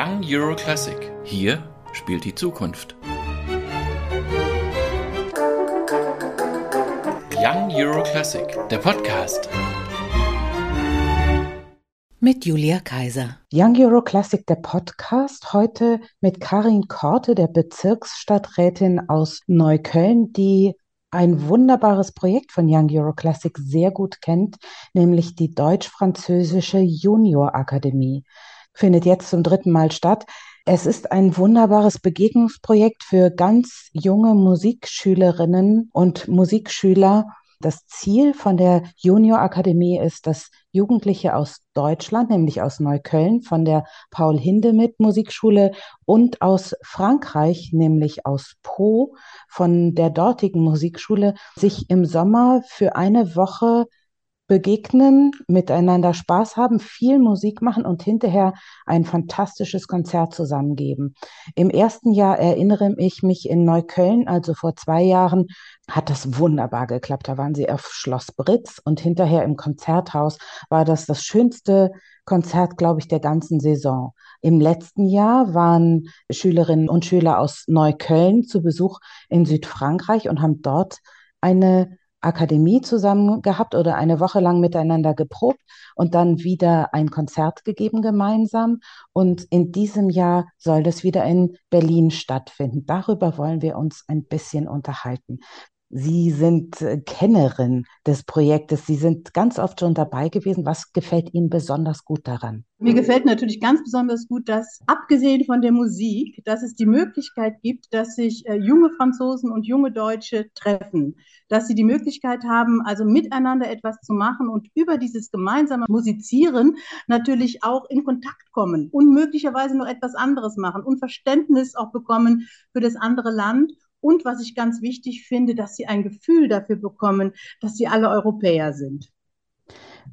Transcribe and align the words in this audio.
Young 0.00 0.22
Euro 0.28 0.54
Classic. 0.54 1.10
Hier 1.24 1.60
spielt 1.92 2.24
die 2.24 2.32
Zukunft. 2.32 2.94
Young 7.34 7.72
Euro 7.74 8.04
Classic, 8.04 8.46
der 8.70 8.78
Podcast. 8.78 9.48
Mit 12.20 12.46
Julia 12.46 12.78
Kaiser. 12.78 13.38
Young 13.52 13.76
Euro 13.80 14.02
Classic, 14.02 14.46
der 14.46 14.54
Podcast. 14.54 15.52
Heute 15.52 15.98
mit 16.20 16.40
Karin 16.40 16.86
Korte, 16.86 17.34
der 17.34 17.48
Bezirksstadträtin 17.48 19.08
aus 19.08 19.40
Neukölln, 19.48 20.32
die 20.32 20.76
ein 21.10 21.48
wunderbares 21.48 22.12
Projekt 22.12 22.52
von 22.52 22.66
Young 22.68 22.88
Euro 22.92 23.14
Classic 23.14 23.58
sehr 23.58 23.90
gut 23.90 24.20
kennt, 24.20 24.58
nämlich 24.94 25.34
die 25.34 25.52
Deutsch-Französische 25.52 26.78
Junior 26.78 27.56
Akademie. 27.56 28.22
Findet 28.78 29.04
jetzt 29.04 29.30
zum 29.30 29.42
dritten 29.42 29.72
Mal 29.72 29.90
statt. 29.90 30.24
Es 30.64 30.86
ist 30.86 31.10
ein 31.10 31.36
wunderbares 31.36 31.98
Begegnungsprojekt 31.98 33.02
für 33.02 33.28
ganz 33.28 33.88
junge 33.90 34.36
Musikschülerinnen 34.36 35.90
und 35.92 36.28
Musikschüler 36.28 37.26
das 37.60 37.86
Ziel 37.86 38.34
von 38.34 38.56
der 38.56 38.84
Junior 38.96 39.40
Akademie 39.40 39.98
ist, 39.98 40.28
dass 40.28 40.52
Jugendliche 40.70 41.34
aus 41.34 41.62
Deutschland, 41.74 42.30
nämlich 42.30 42.62
aus 42.62 42.78
Neukölln, 42.78 43.42
von 43.42 43.64
der 43.64 43.84
Paul 44.12 44.38
Hindemith 44.38 44.94
Musikschule 44.98 45.72
und 46.04 46.40
aus 46.40 46.76
Frankreich, 46.82 47.70
nämlich 47.72 48.26
aus 48.26 48.54
Po, 48.62 49.16
von 49.48 49.96
der 49.96 50.10
dortigen 50.10 50.62
Musikschule, 50.62 51.34
sich 51.56 51.90
im 51.90 52.04
Sommer 52.04 52.62
für 52.68 52.94
eine 52.94 53.34
Woche 53.34 53.86
begegnen, 54.48 55.30
miteinander 55.46 56.14
Spaß 56.14 56.56
haben, 56.56 56.80
viel 56.80 57.18
Musik 57.18 57.62
machen 57.62 57.84
und 57.84 58.02
hinterher 58.02 58.54
ein 58.86 59.04
fantastisches 59.04 59.86
Konzert 59.86 60.34
zusammengeben. 60.34 61.14
Im 61.54 61.70
ersten 61.70 62.12
Jahr 62.12 62.38
erinnere 62.38 62.94
ich 62.96 63.22
mich 63.22 63.48
in 63.48 63.64
Neukölln, 63.64 64.26
also 64.26 64.54
vor 64.54 64.74
zwei 64.74 65.02
Jahren, 65.02 65.46
hat 65.88 66.10
das 66.10 66.38
wunderbar 66.38 66.86
geklappt. 66.86 67.28
Da 67.28 67.38
waren 67.38 67.54
sie 67.54 67.70
auf 67.70 67.88
Schloss 67.92 68.32
Britz 68.32 68.80
und 68.84 69.00
hinterher 69.00 69.44
im 69.44 69.56
Konzerthaus 69.56 70.38
war 70.70 70.84
das 70.84 71.06
das 71.06 71.22
schönste 71.22 71.92
Konzert, 72.24 72.76
glaube 72.76 73.00
ich, 73.00 73.08
der 73.08 73.20
ganzen 73.20 73.60
Saison. 73.60 74.12
Im 74.40 74.60
letzten 74.60 75.08
Jahr 75.08 75.54
waren 75.54 76.08
Schülerinnen 76.30 76.88
und 76.88 77.04
Schüler 77.04 77.38
aus 77.38 77.64
Neukölln 77.68 78.44
zu 78.44 78.62
Besuch 78.62 79.00
in 79.28 79.44
Südfrankreich 79.44 80.28
und 80.28 80.40
haben 80.40 80.62
dort 80.62 80.98
eine 81.40 81.98
Akademie 82.20 82.80
zusammen 82.80 83.42
gehabt 83.42 83.74
oder 83.74 83.96
eine 83.96 84.20
Woche 84.20 84.40
lang 84.40 84.60
miteinander 84.60 85.14
geprobt 85.14 85.60
und 85.94 86.14
dann 86.14 86.38
wieder 86.38 86.92
ein 86.92 87.10
Konzert 87.10 87.64
gegeben 87.64 88.02
gemeinsam. 88.02 88.80
Und 89.12 89.44
in 89.50 89.72
diesem 89.72 90.10
Jahr 90.10 90.46
soll 90.58 90.82
das 90.82 91.04
wieder 91.04 91.24
in 91.24 91.56
Berlin 91.70 92.10
stattfinden. 92.10 92.86
Darüber 92.86 93.38
wollen 93.38 93.62
wir 93.62 93.76
uns 93.76 94.04
ein 94.08 94.24
bisschen 94.24 94.68
unterhalten. 94.68 95.40
Sie 95.90 96.30
sind 96.30 96.82
äh, 96.82 96.98
Kennerin 96.98 97.84
des 98.06 98.22
Projektes. 98.22 98.86
Sie 98.86 98.96
sind 98.96 99.32
ganz 99.32 99.58
oft 99.58 99.80
schon 99.80 99.94
dabei 99.94 100.28
gewesen. 100.28 100.66
Was 100.66 100.92
gefällt 100.92 101.32
Ihnen 101.32 101.48
besonders 101.48 102.04
gut 102.04 102.28
daran? 102.28 102.64
Mir 102.78 102.92
gefällt 102.94 103.24
natürlich 103.24 103.58
ganz 103.60 103.82
besonders 103.82 104.28
gut, 104.28 104.48
dass 104.48 104.80
abgesehen 104.86 105.44
von 105.46 105.62
der 105.62 105.72
Musik, 105.72 106.42
dass 106.44 106.62
es 106.62 106.74
die 106.74 106.86
Möglichkeit 106.86 107.54
gibt, 107.62 107.92
dass 107.92 108.14
sich 108.16 108.46
äh, 108.46 108.56
junge 108.56 108.90
Franzosen 108.90 109.50
und 109.50 109.66
junge 109.66 109.90
Deutsche 109.90 110.52
treffen, 110.54 111.16
dass 111.48 111.66
sie 111.66 111.74
die 111.74 111.84
Möglichkeit 111.84 112.44
haben, 112.44 112.82
also 112.82 113.04
miteinander 113.04 113.70
etwas 113.70 113.98
zu 114.02 114.12
machen 114.12 114.48
und 114.48 114.68
über 114.74 114.98
dieses 114.98 115.30
gemeinsame 115.30 115.86
Musizieren 115.88 116.76
natürlich 117.06 117.64
auch 117.64 117.88
in 117.88 118.04
Kontakt 118.04 118.52
kommen 118.52 118.90
und 118.92 119.12
möglicherweise 119.12 119.76
noch 119.76 119.86
etwas 119.86 120.14
anderes 120.14 120.56
machen 120.56 120.82
und 120.82 120.98
Verständnis 120.98 121.74
auch 121.74 121.92
bekommen 121.92 122.46
für 122.72 122.80
das 122.80 122.94
andere 122.94 123.30
Land 123.30 123.72
und 124.00 124.24
was 124.24 124.42
ich 124.42 124.54
ganz 124.54 124.82
wichtig 124.82 125.26
finde, 125.26 125.54
dass 125.54 125.76
sie 125.76 125.86
ein 125.86 126.02
Gefühl 126.02 126.48
dafür 126.48 126.76
bekommen, 126.76 127.32
dass 127.60 127.76
sie 127.76 127.86
alle 127.86 128.08
Europäer 128.10 128.72
sind. 128.72 129.10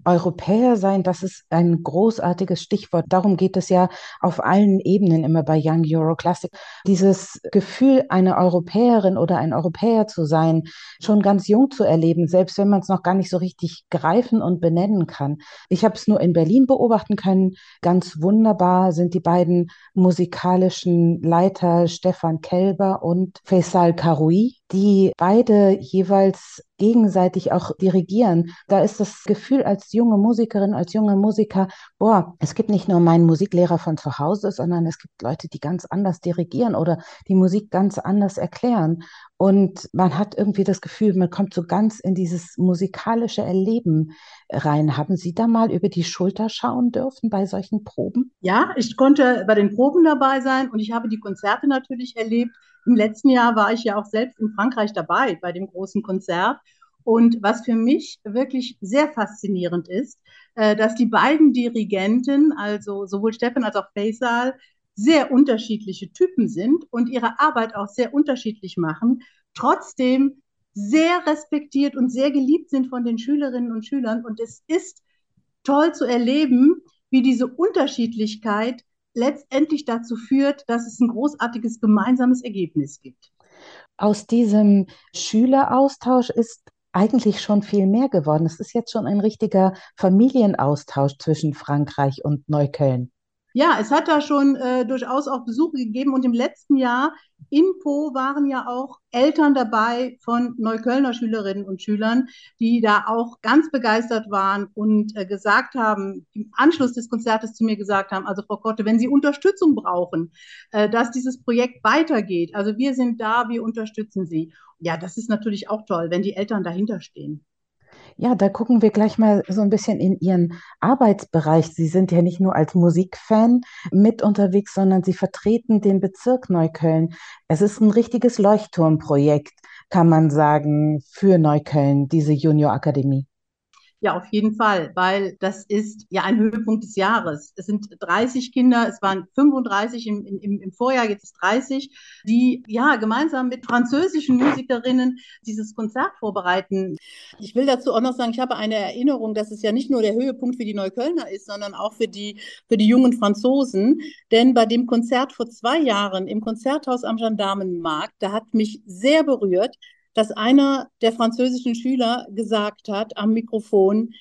Europäer 0.04 0.76
sein, 0.76 1.04
das 1.04 1.24
ist 1.24 1.44
ein 1.50 1.84
großartiges 1.84 2.62
Stichwort. 2.62 3.06
Darum 3.10 3.38
geht 3.38 3.58
es 3.58 3.70
ja 3.70 3.90
auf 4.20 4.44
allen 4.44 4.80
Ebenen 4.80 5.24
immer 5.24 5.44
bei 5.44 5.62
Young 5.64 5.84
Euro 5.94 6.16
Classic. 6.16 6.52
Dieses 6.86 7.40
Gefühl, 7.52 8.04
eine 8.10 8.38
Europäerin 8.38 9.18
oder 9.18 9.38
ein 9.38 9.54
Europäer 9.54 10.08
zu 10.08 10.26
sein, 10.26 10.64
schon 11.02 11.22
ganz 11.22 11.48
jung 11.48 11.72
zu 11.72 11.84
erleben, 11.84 12.28
selbst 12.28 12.58
wenn 12.58 12.70
man 12.70 12.82
es 12.82 12.90
noch 12.90 13.04
gar 13.04 13.14
nicht 13.14 13.30
so 13.30 13.38
richtig 13.38 13.86
greifen 13.90 14.42
und 14.42 14.62
benennen 14.62 15.08
kann. 15.08 15.38
Ich 15.70 15.86
habe 15.86 15.96
es 15.96 16.08
nur 16.08 16.20
in 16.20 16.34
Berlin 16.34 16.66
beobachten 16.66 17.16
können. 17.16 17.54
Ganz 17.82 18.22
wunderbar 18.22 18.92
sind 18.92 19.14
die 19.14 19.20
beiden 19.20 19.68
musikalischen 19.94 21.22
Leiter 21.22 21.88
Stefan 21.88 22.42
Kelber 22.42 23.04
und 23.04 23.40
Faisal 23.44 23.96
Karoui, 23.96 24.56
die 24.72 25.12
beide 25.18 25.78
jeweils 25.80 26.64
gegenseitig 26.78 27.52
auch 27.52 27.72
dirigieren. 27.78 28.52
Da 28.68 28.82
ist 28.84 29.00
das 29.00 29.24
Gefühl 29.24 29.64
als 29.64 29.94
junge 29.94 30.18
Musikerin, 30.18 30.74
als 30.74 30.94
junger 30.94 31.16
Musiker, 31.16 31.68
boah, 32.00 32.36
es 32.40 32.56
gibt 32.56 32.70
nicht 32.70 32.88
nur 32.88 33.00
meinen 33.00 33.26
Musiklehrer 33.26 33.78
von 33.78 33.98
zu 33.98 34.18
Hause, 34.18 34.52
sondern 34.52 34.86
es 34.86 34.98
gibt 35.00 35.22
Leute, 35.22 35.48
die 35.48 35.60
ganz 35.60 35.86
anders 35.86 36.20
dirigieren 36.20 36.76
oder 36.76 36.98
die 37.28 37.36
Musik 37.36 37.72
ganz 37.72 37.98
anders 37.98 38.38
erklären. 38.38 39.04
Und 39.38 39.90
man 39.94 40.18
hat 40.18 40.38
irgendwie 40.38 40.64
das 40.64 40.82
Gefühl, 40.82 41.14
man 41.16 41.30
kommt 41.30 41.54
so 41.54 41.64
ganz 41.64 42.00
in 42.00 42.16
dieses 42.16 42.58
musikalische 42.58 43.42
Erleben 43.42 44.12
rein. 44.50 44.98
Haben 44.98 45.16
Sie 45.16 45.34
da 45.34 45.48
mal 45.48 45.72
über 45.72 45.90
die 45.90 46.04
Schulter 46.04 46.50
schauen 46.50 46.92
dürfen 46.92 47.30
bei 47.30 47.46
solchen 47.46 47.84
Proben? 47.84 48.34
Ja, 48.42 48.72
ich 48.76 48.98
konnte 48.98 49.44
bei 49.48 49.56
den 49.56 49.76
Proben 49.76 50.04
dabei 50.04 50.42
sein 50.42 50.70
und 50.72 50.80
ich 50.80 50.92
habe 50.92 51.10
die 51.10 51.20
Konzerte 51.20 51.68
natürlich 51.68 52.18
erlebt. 52.18 52.52
Im 52.86 52.96
letzten 52.96 53.30
Jahr 53.30 53.56
war 53.56 53.74
ich 53.74 53.84
ja 53.84 53.98
auch 53.98 54.06
selbst 54.06 54.40
in 54.40 54.52
Frankreich 54.52 54.94
dabei 54.94 55.38
bei 55.42 55.52
dem 55.52 55.68
großen 55.68 56.02
Konzert. 56.02 56.60
Und 57.04 57.38
was 57.42 57.64
für 57.64 57.76
mich 57.76 58.20
wirklich 58.24 58.78
sehr 58.82 59.12
faszinierend 59.14 59.88
ist, 59.88 60.20
äh, 60.56 60.76
dass 60.76 60.96
die 60.96 61.06
beiden 61.06 61.54
Dirigenten, 61.54 62.52
also 62.52 63.06
sowohl 63.06 63.34
Steffen 63.34 63.64
als 63.64 63.76
auch 63.76 63.92
Faisal, 63.94 64.56
sehr 64.96 65.32
unterschiedliche 65.32 66.12
Typen 66.14 66.48
sind 66.48 66.86
und 66.92 67.10
ihre 67.10 67.40
Arbeit 67.40 67.76
auch 67.76 67.88
sehr 67.88 68.14
unterschiedlich 68.14 68.78
machen, 68.78 69.22
trotzdem 69.54 70.42
sehr 70.74 71.26
respektiert 71.26 71.96
und 71.96 72.10
sehr 72.10 72.32
geliebt 72.32 72.70
sind 72.70 72.88
von 72.88 73.04
den 73.04 73.18
Schülerinnen 73.18 73.72
und 73.72 73.86
Schülern. 73.86 74.26
Und 74.26 74.40
es 74.40 74.64
ist 74.68 75.04
toll 75.64 75.94
zu 75.94 76.06
erleben, 76.06 76.82
wie 77.10 77.22
diese 77.22 77.48
Unterschiedlichkeit 77.48 78.84
letztendlich 79.16 79.86
dazu 79.86 80.16
führt, 80.16 80.64
dass 80.68 80.86
es 80.86 81.00
ein 81.00 81.08
großartiges 81.08 81.80
gemeinsames 81.80 82.44
Ergebnis 82.44 83.02
gibt. 83.02 83.32
Aus 83.98 84.28
diesem 84.28 84.88
Schüleraustausch 85.16 86.30
ist 86.30 86.62
eigentlich 86.92 87.42
schon 87.42 87.62
viel 87.62 87.88
mehr 87.88 88.10
geworden. 88.10 88.46
Es 88.46 88.60
ist 88.60 88.74
jetzt 88.74 88.92
schon 88.92 89.06
ein 89.06 89.20
richtiger 89.20 89.74
Familienaustausch 89.98 91.18
zwischen 91.18 91.54
Frankreich 91.54 92.24
und 92.24 92.48
Neukölln. 92.48 93.12
Ja, 93.58 93.78
es 93.80 93.90
hat 93.90 94.10
da 94.10 94.20
schon 94.20 94.58
äh, 94.58 94.86
durchaus 94.86 95.30
auch 95.30 95.46
Besuche 95.46 95.78
gegeben 95.78 96.14
und 96.14 96.26
im 96.26 96.34
letzten 96.34 96.76
Jahr 96.76 97.16
in 97.50 97.64
Po 97.82 98.14
waren 98.14 98.48
ja 98.48 98.68
auch 98.68 99.00
Eltern 99.12 99.54
dabei 99.54 100.18
von 100.26 100.56
Neuköllner 100.58 101.14
Schülerinnen 101.14 101.64
und 101.64 101.82
Schülern, 101.82 102.28
die 102.60 102.82
da 102.82 103.06
auch 103.08 103.40
ganz 103.42 103.72
begeistert 103.72 104.30
waren 104.30 104.68
und 104.74 105.16
äh, 105.16 105.26
gesagt 105.26 105.76
haben, 105.76 106.28
im 106.34 106.52
Anschluss 106.58 106.92
des 106.92 107.08
Konzertes 107.08 107.54
zu 107.54 107.64
mir 107.64 107.78
gesagt 107.78 108.12
haben, 108.12 108.28
also 108.28 108.42
Frau 108.42 108.58
Kotte, 108.58 108.84
wenn 108.84 109.00
Sie 109.00 109.08
Unterstützung 109.08 109.74
brauchen, 109.74 110.34
äh, 110.72 110.90
dass 110.90 111.12
dieses 111.12 111.42
Projekt 111.42 111.82
weitergeht, 111.82 112.54
also 112.56 112.78
wir 112.78 112.94
sind 112.94 113.22
da, 113.22 113.48
wir 113.48 113.64
unterstützen 113.64 114.26
Sie. 114.26 114.54
Ja, 114.80 114.98
das 114.98 115.16
ist 115.16 115.30
natürlich 115.30 115.70
auch 115.70 115.86
toll, 115.86 116.10
wenn 116.10 116.24
die 116.24 116.36
Eltern 116.36 116.64
dahinter 116.66 117.00
stehen. 117.00 117.46
Ja, 118.18 118.34
da 118.34 118.48
gucken 118.48 118.82
wir 118.82 118.92
gleich 118.92 119.18
mal 119.18 119.44
so 119.50 119.62
ein 119.62 119.70
bisschen 119.70 120.00
in 120.00 120.18
Ihren 120.20 120.54
Arbeitsbereich. 120.80 121.68
Sie 121.74 121.88
sind 121.88 122.14
ja 122.14 122.22
nicht 122.22 122.40
nur 122.40 122.56
als 122.56 122.74
Musikfan 122.74 123.62
mit 123.92 124.22
unterwegs, 124.22 124.74
sondern 124.74 125.04
Sie 125.04 125.14
vertreten 125.14 125.82
den 125.82 126.00
Bezirk 126.00 126.50
Neukölln. 126.50 127.14
Es 127.50 127.62
ist 127.62 127.82
ein 127.82 127.92
richtiges 127.92 128.38
Leuchtturmprojekt, 128.38 129.54
kann 129.90 130.08
man 130.08 130.30
sagen, 130.30 131.02
für 131.12 131.38
Neukölln, 131.38 132.08
diese 132.08 132.32
Junior 132.32 132.72
Akademie. 132.72 133.28
Ja, 134.06 134.16
auf 134.16 134.28
jeden 134.30 134.54
Fall, 134.54 134.92
weil 134.94 135.36
das 135.40 135.66
ist 135.66 136.06
ja 136.12 136.22
ein 136.26 136.38
Höhepunkt 136.38 136.84
des 136.84 136.96
Jahres. 136.96 137.54
Es 137.56 137.66
sind 137.66 137.88
30 138.00 138.52
Kinder, 138.52 138.88
es 138.88 139.02
waren 139.02 139.26
35 139.34 140.06
im, 140.06 140.24
im, 140.28 140.62
im 140.62 140.72
Vorjahr, 140.72 141.10
jetzt 141.10 141.24
ist 141.24 141.34
30, 141.42 141.90
die 142.24 142.62
ja 142.68 142.98
gemeinsam 142.98 143.48
mit 143.48 143.66
französischen 143.66 144.38
Musikerinnen 144.38 145.18
dieses 145.48 145.74
Konzert 145.74 146.12
vorbereiten. 146.20 146.98
Ich 147.40 147.56
will 147.56 147.66
dazu 147.66 147.96
auch 147.96 148.00
noch 148.00 148.14
sagen, 148.14 148.32
ich 148.32 148.38
habe 148.38 148.58
eine 148.58 148.76
Erinnerung, 148.76 149.34
dass 149.34 149.50
es 149.50 149.64
ja 149.64 149.72
nicht 149.72 149.90
nur 149.90 150.04
der 150.04 150.14
Höhepunkt 150.14 150.58
für 150.58 150.66
die 150.66 150.76
Neuköllner 150.76 151.32
ist, 151.32 151.48
sondern 151.48 151.74
auch 151.74 151.94
für 151.94 152.08
die, 152.08 152.40
für 152.68 152.78
die 152.78 152.88
jungen 152.88 153.14
Franzosen. 153.14 154.02
Denn 154.30 154.54
bei 154.54 154.68
dem 154.68 154.86
Konzert 154.86 155.34
vor 155.34 155.50
zwei 155.50 155.80
Jahren 155.80 156.28
im 156.28 156.42
Konzerthaus 156.42 157.04
am 157.04 157.18
Gendarmenmarkt, 157.18 158.14
da 158.20 158.32
hat 158.34 158.54
mich 158.54 158.84
sehr 158.86 159.24
berührt, 159.24 159.76
dass 160.16 160.32
einer 160.32 160.90
der 161.02 161.14
französischen 161.14 161.76
Schüler 161.76 162.26
gesagt 162.32 162.90
hat 162.90 163.18
am 163.18 163.34
Mikrofon, 163.34 164.14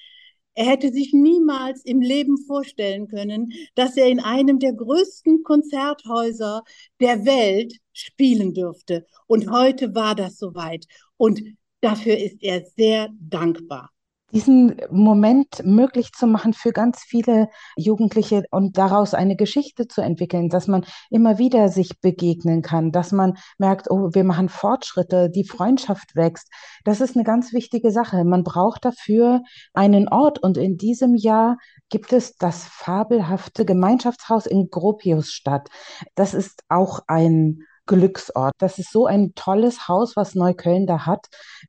Er 0.56 0.67
hätte 0.67 0.93
sich 0.93 1.12
niemals 1.12 1.85
im 1.85 2.00
Leben 2.00 2.38
vorstellen 2.38 3.08
können, 3.08 3.52
dass 3.75 3.96
er 3.96 4.06
in 4.08 4.20
einem 4.20 4.58
der 4.61 4.73
größten 4.73 5.43
Konzerthäuser 5.43 6.62
der 7.00 7.25
Welt 7.25 7.79
spielen 7.93 8.55
dürfte. 8.55 9.06
Und 9.26 9.50
heute 9.50 9.94
war 9.94 10.14
das 10.14 10.38
soweit. 10.38 10.87
Und 11.17 11.43
dafür 11.81 12.17
ist 12.19 12.43
er 12.43 12.64
sehr 12.76 13.08
dankbar 13.19 13.94
diesen 14.35 14.77
Moment 14.91 15.65
möglich 15.65 16.13
zu 16.13 16.27
machen 16.27 16.53
für 16.55 16.73
ganz 16.73 17.03
viele 17.03 17.49
Jugendliche 17.77 18.43
und 18.51 18.77
daraus 18.77 19.15
eine 19.15 19.37
Geschichte 19.37 19.87
zu 19.87 20.01
entwickeln, 20.01 20.49
dass 20.49 20.67
man 20.67 20.85
immer 21.09 21.39
wieder 21.39 21.69
sich 21.69 22.01
begegnen 22.01 22.61
kann, 22.61 22.91
dass 22.91 23.13
man 23.13 23.35
merkt, 23.59 23.91
oh, 23.91 24.11
wir 24.13 24.25
machen 24.25 24.49
Fortschritte, 24.49 25.31
die 25.31 25.45
Freundschaft 25.45 26.17
wächst. 26.17 26.51
Das 26.85 27.01
ist 27.01 27.15
eine 27.15 27.25
ganz 27.25 27.53
wichtige 27.53 27.93
Sache. 27.93 28.25
Man 28.25 28.43
braucht 28.43 28.85
dafür 28.85 29.43
einen 29.73 30.09
Ort 30.09 30.43
und 30.43 30.57
in 30.57 30.77
diesem 30.77 31.15
Jahr 31.15 31.57
gibt 31.89 32.13
es 32.13 32.37
das 32.37 32.65
fabelhafte 32.65 33.65
Gemeinschaftshaus 33.65 34.47
in 34.47 34.69
Gropiusstadt. 34.69 35.69
Das 36.17 36.35
ist 36.35 36.65
auch 36.69 37.01
ein 37.07 37.61
Glücksort. 37.87 38.55
Das 38.59 38.79
ist 38.79 38.91
so 38.91 39.07
ein 39.07 39.35
tolles 39.35 39.89
Haus, 39.89 40.17
was 40.17 40.35
Neukölln 40.35 40.87
da 40.87 41.07
hat. 41.07 41.27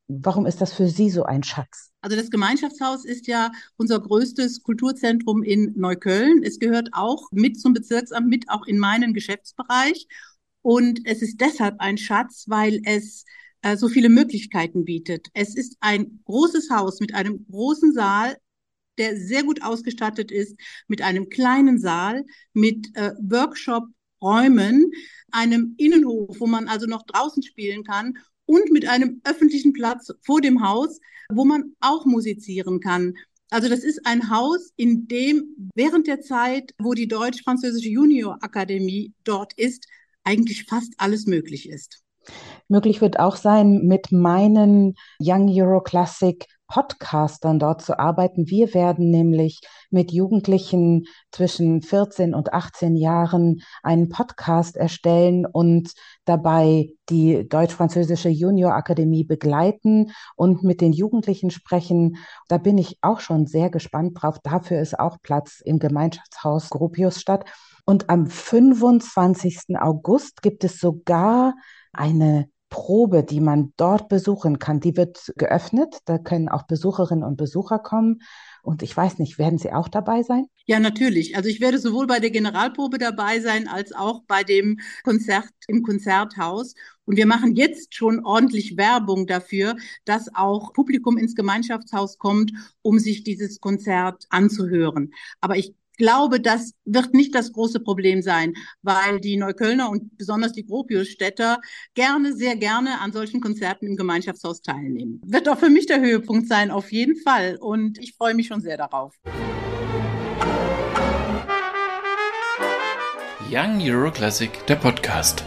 Warum 0.07 0.45
ist 0.45 0.61
das 0.61 0.73
für 0.73 0.87
Sie 0.87 1.09
so 1.09 1.23
ein 1.23 1.43
Schatz? 1.43 1.91
Also 2.01 2.15
das 2.15 2.29
Gemeinschaftshaus 2.29 3.03
ist 3.03 3.27
ja 3.27 3.51
unser 3.77 3.99
größtes 3.99 4.63
Kulturzentrum 4.63 5.43
in 5.43 5.73
Neukölln. 5.75 6.43
Es 6.43 6.59
gehört 6.59 6.89
auch 6.93 7.31
mit 7.31 7.59
zum 7.59 7.73
Bezirksamt, 7.73 8.27
mit 8.27 8.49
auch 8.49 8.65
in 8.65 8.77
meinen 8.77 9.13
Geschäftsbereich. 9.13 10.07
Und 10.61 11.01
es 11.05 11.21
ist 11.21 11.41
deshalb 11.41 11.75
ein 11.79 11.97
Schatz, 11.97 12.45
weil 12.47 12.81
es 12.85 13.25
äh, 13.61 13.77
so 13.77 13.89
viele 13.89 14.09
Möglichkeiten 14.09 14.85
bietet. 14.85 15.27
Es 15.33 15.55
ist 15.55 15.77
ein 15.79 16.21
großes 16.25 16.69
Haus 16.69 16.99
mit 16.99 17.13
einem 17.15 17.45
großen 17.49 17.93
Saal, 17.93 18.37
der 18.97 19.17
sehr 19.17 19.43
gut 19.43 19.63
ausgestattet 19.63 20.31
ist, 20.31 20.55
mit 20.87 21.01
einem 21.01 21.29
kleinen 21.29 21.79
Saal, 21.79 22.23
mit 22.53 22.95
äh, 22.95 23.11
Workshop-Räumen, 24.21 24.91
einem 25.31 25.75
Innenhof, 25.77 26.39
wo 26.39 26.47
man 26.47 26.67
also 26.67 26.87
noch 26.87 27.03
draußen 27.03 27.43
spielen 27.43 27.83
kann 27.83 28.17
und 28.45 28.71
mit 28.71 28.87
einem 28.87 29.21
öffentlichen 29.23 29.73
Platz 29.73 30.11
vor 30.21 30.41
dem 30.41 30.63
Haus, 30.63 30.99
wo 31.31 31.45
man 31.45 31.75
auch 31.79 32.05
musizieren 32.05 32.79
kann. 32.79 33.15
Also 33.49 33.69
das 33.69 33.79
ist 33.79 34.05
ein 34.05 34.29
Haus, 34.29 34.71
in 34.75 35.07
dem 35.07 35.69
während 35.75 36.07
der 36.07 36.21
Zeit, 36.21 36.71
wo 36.79 36.93
die 36.93 37.07
Deutsch-Französische 37.07 37.89
Junior 37.89 38.37
Akademie 38.41 39.13
dort 39.23 39.53
ist, 39.53 39.87
eigentlich 40.23 40.65
fast 40.65 40.93
alles 40.97 41.27
möglich 41.27 41.69
ist. 41.69 42.01
Möglich 42.67 43.01
wird 43.01 43.19
auch 43.19 43.35
sein, 43.35 43.85
mit 43.85 44.11
meinen 44.11 44.95
Young 45.19 45.47
Euro 45.49 45.81
Classic 45.81 46.43
Podcastern 46.67 47.59
dort 47.59 47.81
zu 47.81 47.99
arbeiten. 47.99 48.47
Wir 48.47 48.73
werden 48.73 49.09
nämlich 49.09 49.61
mit 49.89 50.11
Jugendlichen 50.11 51.05
zwischen 51.31 51.81
14 51.81 52.33
und 52.33 52.53
18 52.53 52.95
Jahren 52.95 53.61
einen 53.83 54.09
Podcast 54.09 54.75
erstellen 54.75 55.45
und 55.45 55.93
dabei 56.25 56.89
die 57.09 57.47
Deutsch-Französische 57.47 58.29
Junior 58.29 58.73
Akademie 58.73 59.23
begleiten 59.23 60.11
und 60.35 60.63
mit 60.63 60.81
den 60.81 60.91
Jugendlichen 60.91 61.51
sprechen. 61.51 62.17
Da 62.47 62.57
bin 62.57 62.77
ich 62.77 62.97
auch 63.01 63.19
schon 63.19 63.45
sehr 63.45 63.69
gespannt 63.69 64.21
drauf. 64.21 64.39
Dafür 64.43 64.81
ist 64.81 64.99
auch 64.99 65.17
Platz 65.21 65.61
im 65.63 65.79
Gemeinschaftshaus 65.79 66.69
Gropius 66.69 67.21
statt. 67.21 67.45
Und 67.85 68.09
am 68.09 68.25
25. 68.25 69.77
August 69.79 70.41
gibt 70.41 70.63
es 70.63 70.79
sogar 70.79 71.53
eine 71.93 72.49
Probe, 72.75 73.23
die 73.23 73.39
man 73.39 73.71
dort 73.77 74.09
besuchen 74.09 74.59
kann, 74.59 74.81
die 74.81 74.97
wird 74.97 75.31
geöffnet. 75.37 75.99
Da 76.03 76.17
können 76.17 76.49
auch 76.49 76.63
Besucherinnen 76.63 77.23
und 77.23 77.37
Besucher 77.37 77.79
kommen. 77.79 78.21
Und 78.63 78.83
ich 78.83 78.95
weiß 78.95 79.17
nicht, 79.17 79.39
werden 79.39 79.57
Sie 79.57 79.71
auch 79.71 79.87
dabei 79.87 80.23
sein? 80.23 80.47
Ja, 80.65 80.81
natürlich. 80.81 81.37
Also 81.37 81.47
ich 81.47 81.61
werde 81.61 81.79
sowohl 81.79 82.05
bei 82.05 82.19
der 82.19 82.31
Generalprobe 82.31 82.97
dabei 82.97 83.39
sein, 83.39 83.69
als 83.69 83.93
auch 83.93 84.23
bei 84.27 84.43
dem 84.43 84.81
Konzert 85.05 85.47
im 85.69 85.83
Konzerthaus. 85.83 86.75
Und 87.05 87.15
wir 87.15 87.25
machen 87.25 87.55
jetzt 87.55 87.95
schon 87.95 88.25
ordentlich 88.25 88.75
Werbung 88.75 89.25
dafür, 89.25 89.77
dass 90.03 90.35
auch 90.35 90.73
Publikum 90.73 91.17
ins 91.17 91.33
Gemeinschaftshaus 91.33 92.17
kommt, 92.17 92.51
um 92.81 92.99
sich 92.99 93.23
dieses 93.23 93.61
Konzert 93.61 94.25
anzuhören. 94.31 95.13
Aber 95.39 95.55
ich 95.55 95.75
glaube, 95.97 96.39
das 96.39 96.73
wird 96.85 97.13
nicht 97.13 97.33
das 97.35 97.51
große 97.51 97.79
Problem 97.79 98.21
sein, 98.21 98.53
weil 98.81 99.19
die 99.19 99.37
Neuköllner 99.37 99.89
und 99.89 100.17
besonders 100.17 100.53
die 100.53 100.65
Gropiusstädter 100.65 101.59
gerne, 101.93 102.33
sehr 102.33 102.55
gerne 102.55 102.99
an 103.01 103.11
solchen 103.11 103.41
Konzerten 103.41 103.87
im 103.87 103.95
Gemeinschaftshaus 103.95 104.61
teilnehmen. 104.61 105.21
Wird 105.25 105.49
auch 105.49 105.59
für 105.59 105.69
mich 105.69 105.85
der 105.85 106.01
Höhepunkt 106.01 106.47
sein, 106.47 106.71
auf 106.71 106.91
jeden 106.91 107.15
Fall. 107.17 107.57
Und 107.59 107.97
ich 107.99 108.15
freue 108.15 108.33
mich 108.33 108.47
schon 108.47 108.61
sehr 108.61 108.77
darauf. 108.77 109.15
Young 113.49 113.79
Euro 113.81 114.11
Classic, 114.11 114.51
der 114.67 114.75
Podcast. 114.75 115.43